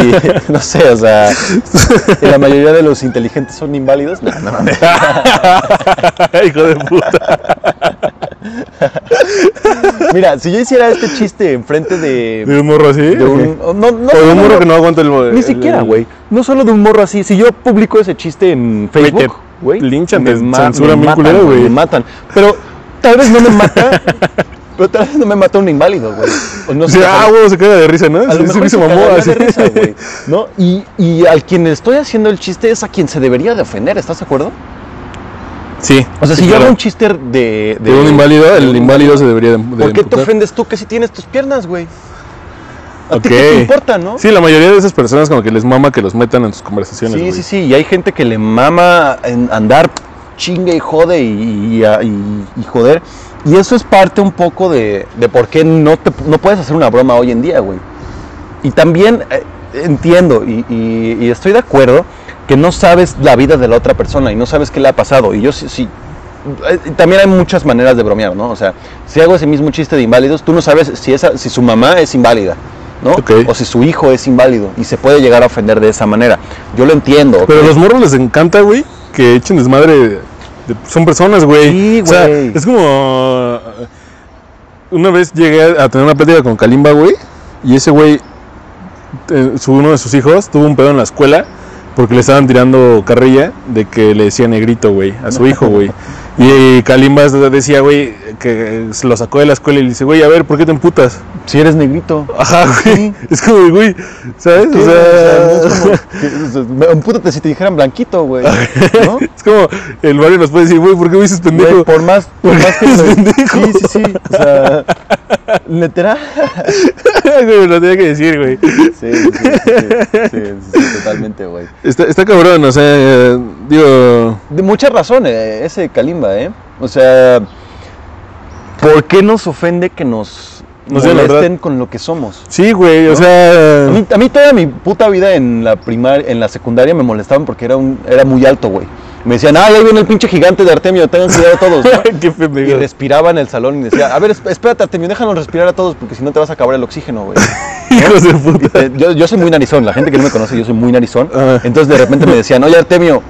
[0.47, 1.31] no sé, o sea,
[2.21, 4.23] la mayoría de los inteligentes son inválidos.
[4.23, 4.79] No, no mames.
[6.45, 7.09] Hijo de puta.
[10.13, 13.01] Mira, si yo hiciera este chiste enfrente de, ¿De un morro así?
[13.01, 13.57] de un.
[13.59, 15.09] No, no, O de un morro que no aguanta el...
[15.33, 16.07] Ni el- siquiera, güey.
[16.29, 17.23] No solo de un morro así.
[17.23, 19.81] Si yo publico ese chiste en Güey, Facebook, te güey.
[19.81, 21.61] linchan, me te ma- censuran me matan, culero, güey.
[21.63, 22.03] Me matan.
[22.33, 22.55] Pero
[23.01, 24.01] tal vez no me mata.
[24.77, 26.29] pero tal vez no me mata un inválido, güey.
[26.69, 26.99] O no sé.
[26.99, 28.19] sea, ah, güey, se caga de risa, ¿no?
[28.19, 29.29] a lo mejor se mamó así.
[29.29, 29.95] de risa, güey.
[30.27, 30.47] ¿No?
[30.57, 33.97] Y, y al quien estoy haciendo el chiste es a quien se debería de ofender,
[33.97, 34.51] ¿estás de acuerdo?
[35.81, 36.05] Sí.
[36.19, 36.63] O sea, si yo claro.
[36.63, 37.77] hago un chiste de...
[37.79, 40.19] De un inválido, de el inválido se debería de, de ¿Por qué te imputar.
[40.19, 41.87] ofendes tú que si tienes tus piernas, güey?
[43.11, 43.23] ¿A Ok.
[43.23, 44.17] ti qué te importa, no?
[44.17, 46.61] Sí, la mayoría de esas personas como que les mama que los metan en sus
[46.61, 49.89] conversaciones, Sí, sí, sí, y hay gente que le mama en andar
[50.37, 53.01] chingue y jode y, y- y- y joder.
[53.45, 56.75] Y eso es parte un poco de, de por qué no, te, no puedes hacer
[56.75, 57.79] una broma hoy en día, güey.
[58.63, 59.43] Y también eh,
[59.73, 62.05] entiendo y, y- y estoy de acuerdo
[62.47, 64.93] que no sabes la vida de la otra persona y no sabes qué le ha
[64.93, 65.33] pasado.
[65.33, 65.87] Y yo sí, sí,
[66.69, 68.49] eh, también hay muchas maneras de bromear, ¿no?
[68.49, 68.73] O sea,
[69.07, 71.99] si hago ese mismo chiste de inválidos, tú no sabes si, esa, si su mamá
[71.99, 72.55] es inválida,
[73.03, 73.15] ¿no?
[73.47, 76.39] O si su hijo es inválido y se puede llegar a ofender de esa manera.
[76.77, 77.43] Yo lo entiendo.
[77.47, 78.83] Pero a los morros les encanta, güey,
[79.13, 80.09] que echen desmadre.
[80.09, 80.19] de-
[80.87, 81.71] son personas, güey.
[81.71, 82.51] Sí, O sea, güey.
[82.53, 83.59] es como.
[84.91, 87.13] Una vez llegué a tener una plática con Kalimba, güey.
[87.63, 88.19] Y ese güey,
[89.29, 91.45] eh, su- uno de sus hijos, tuvo un pedo en la escuela
[91.95, 95.91] porque le estaban tirando carrilla de que le decía negrito, güey, a su hijo, güey.
[96.41, 100.23] Y Kalimba decía, güey, que se lo sacó de la escuela y le dice, güey,
[100.23, 101.19] a ver, ¿por qué te emputas?
[101.45, 102.25] Si eres negrito.
[102.37, 102.95] Ajá, güey.
[102.95, 103.13] Sí.
[103.29, 103.93] Es como, güey,
[104.37, 104.69] ¿sabes?
[104.73, 108.45] O sea, empútate si te dijeran blanquito, güey.
[109.05, 109.19] ¿no?
[109.35, 109.67] es como,
[110.01, 111.71] el barrio nos puede decir, güey, ¿por qué me dices pendejo?
[111.71, 113.57] Güey, por más, por más que lo- pendejo.
[113.65, 114.03] Sí, sí, sí.
[114.31, 114.85] O sea,
[115.67, 116.17] literal.
[117.43, 118.57] Güey, lo tenía que decir, güey.
[118.61, 120.39] Sí, sí, sí, sí,
[120.73, 121.65] sí, totalmente, güey.
[121.83, 123.37] Está, está cabrón, o sea,
[123.69, 126.51] digo, De muchas razones, ese Kalimba, ¿eh?
[126.81, 127.41] O sea,
[128.81, 132.43] ¿por qué nos ofende que nos, molesten con lo que somos?
[132.47, 136.29] sí, güey, o sea, A mí, a mí toda mi puta vida en la primaria,
[136.29, 138.87] en la secundaria me molestaban porque era un, era muy alto, güey.
[139.25, 142.03] Me decían, ay, ahí viene el pinche gigante de Artemio, tengan cuidado todos, ¿no?
[142.21, 145.67] qué Y respiraba en el salón y decía, a ver, esp- espérate, Artemio, déjanos respirar
[145.67, 147.37] a todos porque si no te vas a acabar el oxígeno, güey.
[147.89, 148.87] Hijos de puta.
[148.95, 151.29] Yo, yo soy muy narizón, la gente que no me conoce, yo soy muy narizón.
[151.35, 151.59] Ah.
[151.65, 153.21] Entonces de repente me decían, oye, Artemio,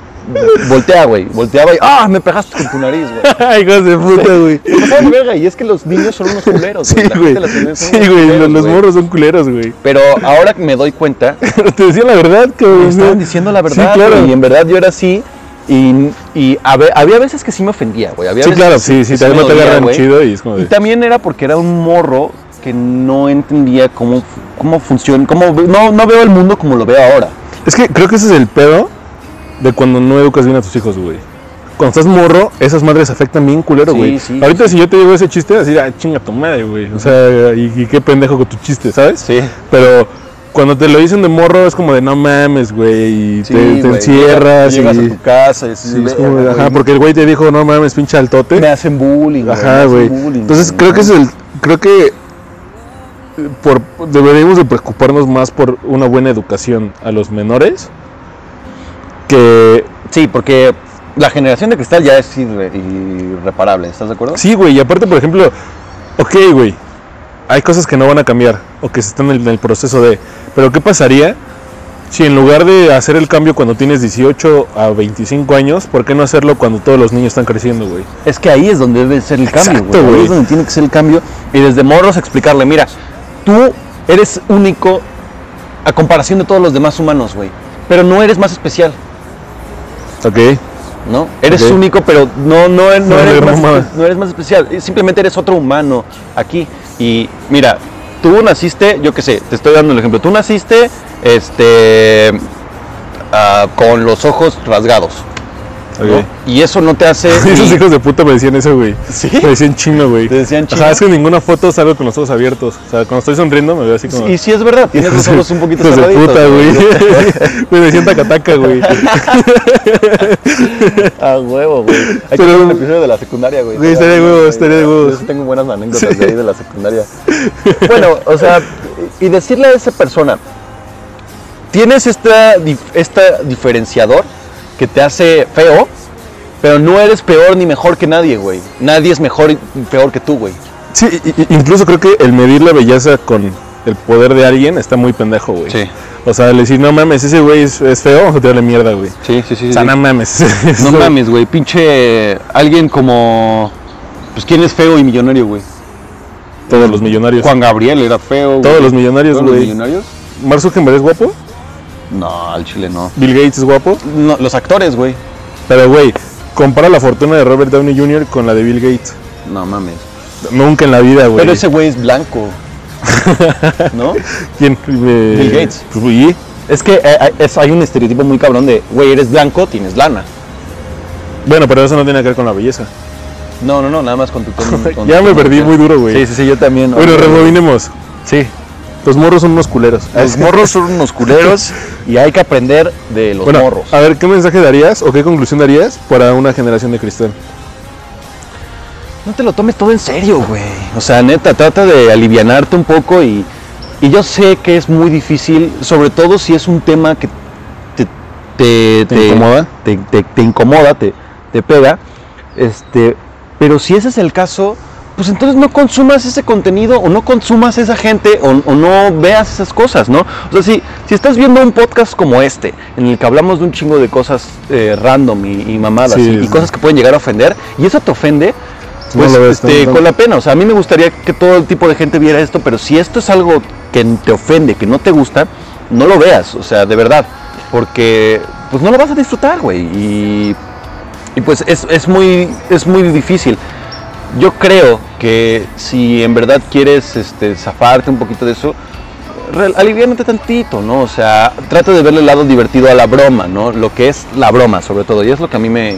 [0.67, 1.25] voltea, güey.
[1.25, 2.07] Volteaba y, ¡ah!
[2.09, 3.61] Me pegaste con tu nariz, güey.
[3.61, 4.59] Hijos de puta, güey.
[4.59, 7.35] De verga, y es que los niños son unos culeros, Sí, güey.
[7.75, 9.73] Sí, güey, los, morros son culeros, güey.
[9.83, 11.35] Pero ahora que me doy cuenta,
[11.75, 12.83] Te decía la verdad, cabrón.
[12.83, 14.25] me estaban diciendo la verdad, Sí, claro.
[14.25, 15.23] y en verdad yo era así.
[15.67, 18.27] Y, y a ve- había veces que sí me ofendía, güey.
[18.27, 20.57] Había Sí, claro, que sí, sí, que también no te agarran chido y es como
[20.57, 22.31] Y también era porque era un morro
[22.63, 24.23] que no entendía cómo,
[24.57, 27.29] cómo funciona, cómo, no, no veo el mundo como lo veo ahora.
[27.67, 28.89] Es que creo que ese es el pedo
[29.61, 31.17] de cuando no educas bien a tus hijos, güey.
[31.77, 34.19] Cuando estás morro, esas madres afectan bien culero, güey.
[34.19, 36.91] sí, Ahorita sí, si yo te digo ese chiste, así, ah, chinga tu madre, güey.
[36.91, 39.21] O sea, y, y qué pendejo con tu chiste, ¿sabes?
[39.21, 39.39] Sí.
[39.71, 40.05] Pero
[40.51, 43.39] cuando te lo dicen de morro es como de no mames, güey.
[43.39, 45.05] Y Sí, te, te encierras Llegas y...
[45.05, 47.93] a tu casa y sí, es como ajá, porque el güey te dijo no mames,
[47.93, 48.59] pinche altote.
[48.59, 49.47] me hacen bullying.
[49.47, 50.07] Ajá, güey.
[50.07, 51.29] Entonces creo que es el,
[51.61, 52.11] creo que eh,
[53.63, 57.89] por, deberíamos de preocuparnos más por una buena educación a los menores
[59.29, 60.73] que Sí, porque
[61.15, 64.37] la generación de cristal ya es irre- irreparable, ¿estás de acuerdo?
[64.37, 64.73] sí, güey.
[64.73, 65.51] Y aparte, por ejemplo,
[66.17, 66.73] ok, güey,
[67.47, 69.57] hay cosas que no van a cambiar o que se están en el, en el
[69.59, 70.19] proceso de,
[70.55, 71.35] pero qué pasaría
[72.09, 76.15] si en lugar de hacer el cambio cuando tienes 18 a 25 años, ¿por qué
[76.15, 78.03] no hacerlo cuando todos los niños están creciendo, güey?
[78.25, 80.15] Es que ahí es donde debe ser el cambio, Exacto, güey.
[80.15, 81.21] Ahí es donde tiene que ser el cambio.
[81.53, 82.87] Y desde morros explicarle, mira,
[83.45, 83.71] tú
[84.07, 85.01] eres único
[85.85, 87.51] a comparación de todos los demás humanos, güey.
[87.87, 88.91] Pero no eres más especial,
[90.23, 90.37] Ok.
[91.09, 91.27] ¿no?
[91.41, 94.67] Eres único, pero no, no, no, No, eres más, no eres más especial.
[94.81, 96.05] Simplemente eres otro humano
[96.35, 96.67] aquí.
[96.97, 97.77] Y mira,
[98.21, 100.19] tú naciste, yo qué sé, te estoy dando el ejemplo.
[100.19, 100.89] Tú naciste,
[101.23, 102.31] este,
[103.31, 105.13] ah, con los ojos rasgados.
[106.45, 107.29] Y eso no te hace...
[107.51, 108.95] Esos hijos de puta me decían eso, güey.
[109.09, 109.29] ¿Sí?
[109.41, 110.27] Me decían chino, güey.
[110.27, 110.81] ¿Te decían chino?
[110.81, 112.75] Ajá, es que en ninguna foto salgo con los ojos abiertos.
[112.87, 114.27] O sea, cuando estoy sonriendo me veo así como...
[114.27, 116.69] Y sí es verdad, tienes los ojos un poquito Hijos de puta, güey.
[117.69, 118.81] Me decían tacataca, güey.
[121.21, 121.97] A huevo, güey.
[122.29, 123.77] Hay que un episodio de la secundaria, güey.
[123.77, 125.11] Güey, estaría de huevos, estaría de huevos.
[125.13, 127.03] Yo sí tengo buenas anécdotas de ahí de la secundaria.
[127.87, 128.61] Bueno, o sea,
[129.19, 130.37] y decirle a esa persona,
[131.71, 132.55] tienes esta,
[132.93, 134.23] esta diferenciador
[134.79, 135.87] que te hace feo,
[136.61, 138.59] pero no eres peor ni mejor que nadie, güey.
[138.79, 139.57] Nadie es mejor y
[139.91, 140.53] peor que tú, güey.
[140.93, 141.07] Sí,
[141.49, 143.51] incluso creo que el medir la belleza con
[143.85, 145.69] el poder de alguien está muy pendejo, güey.
[145.71, 145.83] Sí.
[146.25, 148.93] O sea, le decir, no mames, ese güey es, es feo, vamos a tirarle mierda,
[148.93, 149.09] güey.
[149.25, 149.69] Sí, sí, sí.
[149.69, 150.43] O sea, no mames.
[150.83, 151.45] No mames, güey.
[151.45, 153.71] Pinche alguien como...
[154.33, 155.61] Pues quién es feo y millonario, güey.
[156.69, 157.43] Todos los millonarios.
[157.43, 158.49] Juan Gabriel era feo.
[158.59, 158.61] güey.
[158.61, 159.67] Todos los millonarios, ¿Todos los güey.
[159.67, 160.05] millonarios?
[160.43, 161.33] Mark Zuckerberg es guapo.
[162.11, 163.11] No, al chile no.
[163.15, 163.97] Bill Gates es guapo.
[164.15, 165.13] No, los actores, güey.
[165.67, 166.13] Pero, güey,
[166.55, 168.25] compara la fortuna de Robert Downey Jr.
[168.25, 169.13] con la de Bill Gates.
[169.51, 169.95] No mames.
[170.51, 171.39] Nunca en la vida, güey.
[171.39, 172.47] Pero ese güey es blanco.
[173.93, 174.13] ¿No?
[174.57, 174.73] ¿Quién?
[174.87, 175.83] Eh, Bill Gates.
[175.91, 176.35] Pues, güey,
[176.67, 180.23] Es que eh, hay un estereotipo muy cabrón de, güey, eres blanco, tienes lana.
[181.45, 182.85] Bueno, pero eso no tiene que ver con la belleza.
[183.61, 184.51] No, no, no, nada más con tu
[184.93, 185.05] tono.
[185.05, 186.15] ya me perdí muy duro, güey.
[186.15, 186.91] Sí, sí, sí, yo también.
[186.91, 187.89] Bueno, rebobinemos.
[188.25, 188.47] Sí.
[189.09, 190.03] Los morros son unos culeros.
[190.13, 191.71] Los morros son unos culeros
[192.05, 193.91] y hay que aprender de los Bueno, morros.
[193.91, 197.31] a ver, ¿qué mensaje darías o qué conclusión darías para una generación de cristal?
[199.25, 200.61] No te lo tomes todo en serio, güey.
[200.95, 203.43] O sea, neta, trata de alivianarte un poco y,
[203.99, 207.27] y yo sé que es muy difícil, sobre todo si es un tema que
[207.95, 208.05] te,
[208.57, 209.67] te, ¿Te incomoda?
[209.83, 211.15] Te, te- te incomoda, te,
[211.51, 211.97] te pega.
[212.55, 213.15] Este,
[213.57, 214.77] pero si ese es el caso,
[215.19, 219.51] pues entonces no consumas ese contenido o no consumas esa gente o, o no veas
[219.51, 220.21] esas cosas, ¿no?
[220.21, 223.65] O sea, si, si estás viendo un podcast como este, en el que hablamos de
[223.65, 227.15] un chingo de cosas eh, random y, y mamadas Sí, y, cosas que pueden llegar
[227.15, 228.53] a ofender, y eso te ofende,
[229.13, 229.95] pues ves, este, no, no.
[229.95, 230.37] con la pena.
[230.37, 232.77] O sea, a mí me gustaría que todo el tipo de gente viera esto, pero
[232.77, 235.49] si esto es algo que te ofende, que no te gusta,
[235.89, 237.25] no lo veas, o sea, de verdad.
[237.73, 238.39] Porque
[238.71, 239.81] pues no lo vas a disfrutar, güey.
[239.81, 240.55] Y,
[241.35, 243.57] y pues es, es muy, es muy difícil.
[244.39, 248.73] Yo creo que si en verdad quieres este, zafarte un poquito de eso,
[249.75, 251.01] aliviánate tantito, ¿no?
[251.01, 253.71] O sea, trata de verle el lado divertido a la broma, ¿no?
[253.71, 255.23] Lo que es la broma, sobre todo.
[255.23, 255.97] Y es lo que a mí me,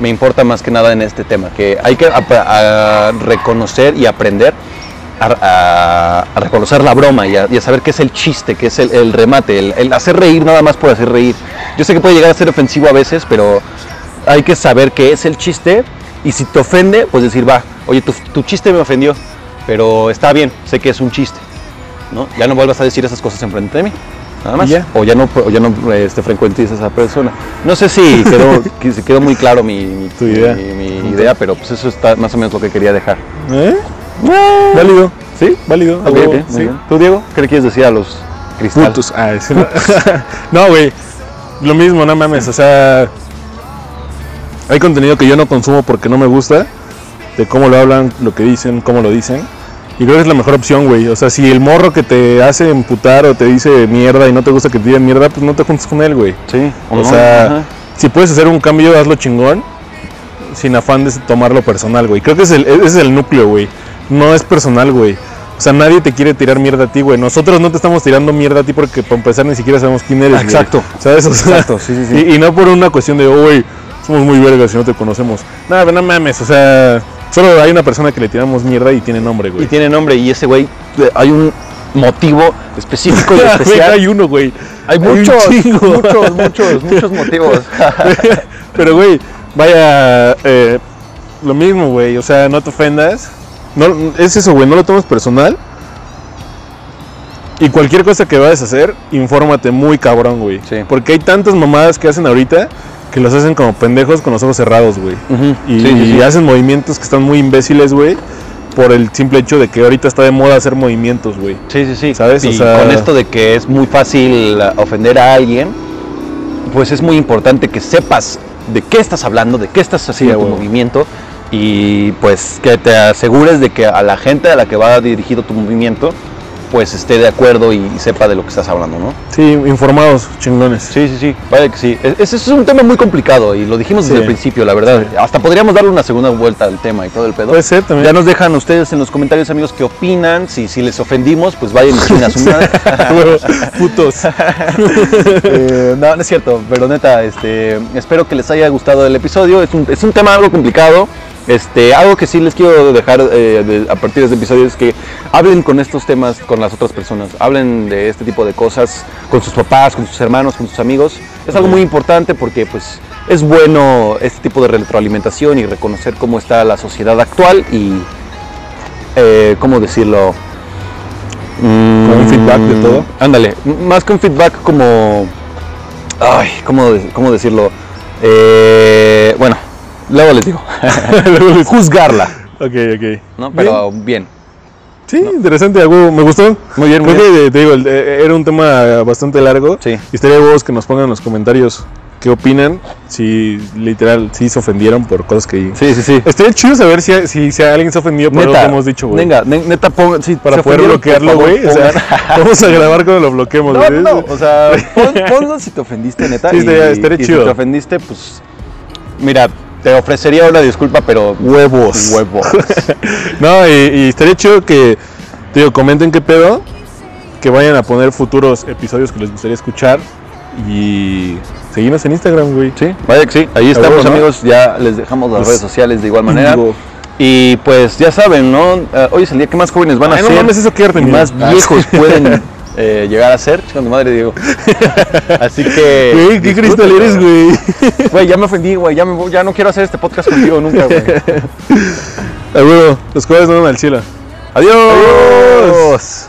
[0.00, 2.08] me importa más que nada en este tema, que hay que
[3.24, 4.54] reconocer y aprender
[5.20, 9.12] a, reconocer la broma y a, saber qué es el chiste, qué es el, el
[9.12, 11.34] remate, el, el hacer reír nada más por hacer reír.
[11.76, 13.60] Yo sé que puede llegar a ser ofensivo a veces, pero
[14.26, 15.84] hay que saber qué es el chiste
[16.24, 19.14] y si te ofende, pues decir, va, oye, tu, tu chiste me ofendió,
[19.66, 21.38] pero está bien, sé que es un chiste.
[22.12, 22.28] ¿no?
[22.38, 23.92] Ya no vuelvas a decir esas cosas enfrente de mí.
[24.44, 24.68] Nada más.
[24.70, 24.86] Ya.
[24.94, 27.32] O ya no, o ya no este, frecuentes a esa persona.
[27.64, 30.54] No sé si quedó, que se quedó muy claro mi, mi- Tu idea.
[30.54, 33.16] mi- mi idea, pero pues eso está más o menos lo que quería dejar.
[33.50, 33.76] ¿Eh?
[34.74, 35.10] Válido.
[35.38, 35.56] ¿Sí?
[35.66, 35.98] Válido.
[36.00, 36.58] Ok, a huevo, ok, muy sí.
[36.60, 36.80] bien.
[36.88, 37.22] ¿Tú, Diego?
[37.34, 38.16] ¿Qué le quieres decir a los
[38.60, 39.12] cristales?
[39.16, 39.66] Ah, sí, no.
[40.52, 40.92] no, güey.
[41.62, 42.46] Lo mismo, no mames.
[42.46, 43.08] O sea,
[44.68, 46.66] hay contenido que yo no consumo porque no me gusta.
[47.36, 49.42] De cómo lo hablan, lo que dicen, cómo lo dicen.
[49.98, 51.08] Y creo que es la mejor opción, güey.
[51.08, 54.42] O sea, si el morro que te hace emputar o te dice mierda y no
[54.42, 56.34] te gusta que te digan mierda, pues no te juntes con él, güey.
[56.50, 56.70] Sí.
[56.90, 57.04] O no?
[57.04, 57.62] sea, Ajá.
[57.96, 59.62] si puedes hacer un cambio, hazlo chingón.
[60.54, 62.20] Sin afán de tomarlo personal, güey.
[62.22, 63.68] Creo que es el, ese es el núcleo, güey.
[64.08, 65.12] No es personal, güey.
[65.14, 67.18] O sea, nadie te quiere tirar mierda a ti, güey.
[67.18, 70.20] Nosotros no te estamos tirando mierda a ti porque para empezar ni siquiera sabemos quién
[70.22, 70.32] eres.
[70.32, 70.44] güey.
[70.44, 70.82] Exacto.
[70.98, 71.26] ¿Sabes?
[71.26, 72.24] O sea, Exacto, sí, sí, sí.
[72.30, 73.64] Y, y no por una cuestión de, "Oh, güey,
[74.06, 75.40] somos muy vergas y no te conocemos.
[75.68, 79.20] Nada, no mames, o sea, solo hay una persona que le tiramos mierda y tiene
[79.20, 79.66] nombre, Y güey.
[79.66, 80.68] tiene nombre y ese güey,
[81.14, 81.52] hay un
[81.94, 83.92] motivo específico y especial.
[83.92, 84.52] hay uno, güey.
[84.86, 85.48] Hay muchos,
[85.82, 87.60] muchos, muchos, muchos motivos.
[88.76, 89.18] Pero, güey,
[89.54, 90.78] vaya, eh,
[91.42, 92.16] lo mismo, güey.
[92.16, 93.30] O sea, no te ofendas.
[93.74, 95.56] No, es eso, güey, no lo tomes personal.
[97.58, 100.60] Y cualquier cosa que vayas a hacer, infórmate muy cabrón, güey.
[100.68, 100.84] Sí.
[100.86, 102.68] Porque hay tantas mamadas que hacen ahorita
[103.12, 105.14] que los hacen como pendejos con los ojos cerrados, güey.
[105.68, 106.16] Y, Sí, sí, sí.
[106.18, 108.16] y hacen movimientos que están muy imbéciles, güey.
[108.74, 111.56] Por el simple hecho de que ahorita está de moda hacer movimientos, güey.
[111.68, 112.14] Sí, sí, sí.
[112.14, 112.44] ¿Sabes?
[112.44, 115.68] O Y sea- con esto de que es muy fácil uh, ofender a alguien,
[116.74, 118.38] pues es muy importante que sepas
[118.72, 121.06] de qué estás hablando, de qué estás haciendo tu movimiento
[121.50, 125.42] y pues que te asegures de que a la gente a la que va dirigido
[125.42, 126.10] tu movimiento
[126.76, 129.14] pues esté de acuerdo y sepa de lo que estás hablando, ¿no?
[129.34, 130.82] Sí, informados, chingones.
[130.82, 131.98] Sí, sí, sí, vaya que sí.
[132.18, 135.02] Ese es un tema muy complicado y lo dijimos desde el principio, la verdad.
[135.18, 137.48] Hasta podríamos darle una segunda vuelta al tema y todo el pedo.
[137.48, 138.04] Puede ser también.
[138.04, 140.50] Ya nos dejan ustedes en los comentarios, amigos, qué opinan.
[140.50, 142.68] Si, si les ofendimos, pues vayan y a su madre.
[143.78, 144.16] Putos.
[145.48, 149.62] Eh, no, no es cierto, pero neta, este, espero que les haya gustado el episodio.
[149.62, 151.08] Es un, es un tema algo complicado.
[151.48, 154.74] Este, algo que sí les quiero dejar eh, de- a partir de este episodio es
[154.74, 154.94] que
[155.30, 157.28] hablen con estos temas con las otras personas.
[157.38, 161.18] Hablen de este tipo de cosas con sus papás, con sus hermanos, con sus amigos.
[161.46, 166.38] Es algo muy importante porque pues es bueno este tipo de retroalimentación y reconocer cómo
[166.38, 167.92] está la sociedad actual y
[169.14, 170.34] eh, cómo decirlo.
[171.62, 173.04] Mm, Como un feedback de todo.
[173.20, 173.54] Ándale,
[173.86, 175.26] más que un feedback como...
[176.20, 177.70] Ay, ¿cómo, cómo decirlo?
[178.22, 179.56] Eh, bueno,
[180.10, 180.60] luego les digo.
[181.26, 182.28] Luego les- Juzgarla,
[182.60, 183.20] ok, ok.
[183.38, 183.52] ¿no?
[183.52, 184.26] Pero bien.
[185.06, 186.56] Sí, interesante, me gustó.
[186.76, 187.44] Muy bien, muy Creo bien.
[187.44, 189.78] que, te digo, eh, era un tema bastante largo.
[189.80, 189.90] Sí.
[190.12, 191.86] Y estaría de huevos que nos pongan en los comentarios
[192.18, 195.70] qué opinan, si literal, si se ofendieron por cosas que...
[195.74, 196.22] Sí, sí, sí.
[196.24, 199.18] Estaría chido saber si, si, si alguien se ofendió por algo que hemos dicho, güey.
[199.24, 201.64] Venga, ne- neta, pongan, sí, Para poder bloquearlo, güey.
[201.64, 201.92] O sea,
[202.38, 203.90] vamos a grabar cuando lo bloqueemos, No, güey.
[203.90, 206.50] no, no, o sea, pon- ponlo si te ofendiste, neta.
[206.50, 207.38] Sí, y, estaría- estaría y chido.
[207.40, 208.42] si te ofendiste, pues,
[209.20, 209.48] mira,
[209.86, 212.10] te ofrecería una disculpa, pero Huevos.
[212.12, 212.44] huevos.
[213.38, 214.98] No, y, y estaría chido que,
[215.52, 216.60] te digo, comenten qué pedo,
[217.40, 220.00] que vayan a poner futuros episodios que les gustaría escuchar
[220.68, 221.38] y
[221.72, 222.72] seguirnos en Instagram, güey.
[222.76, 223.48] Sí, vaya que sí.
[223.54, 224.10] Ahí estamos, ¿no?
[224.10, 224.42] amigos.
[224.42, 226.56] Ya les dejamos las Pues, redes sociales de igual manera.
[227.16, 228.74] Y pues ya saben, ¿no?
[228.92, 230.36] Eh, hoy es el día que más jóvenes van a no ser.
[230.36, 232.42] mames, eso arte, y más Ah, viejos pueden
[232.76, 233.64] eh, llegar a ser.
[233.66, 234.34] Chica, tu madre, Diego.
[235.40, 236.12] Así que.
[236.14, 237.50] Güey, qué cristal eres, güey.
[238.10, 238.94] Güey, ya me ofendí, güey.
[238.94, 241.02] Ya, me ya no quiero hacer este podcast contigo nunca, güey.
[243.14, 244.00] Los jueves no van al cielo.
[244.54, 244.74] Adiós.
[244.74, 246.28] Adiós.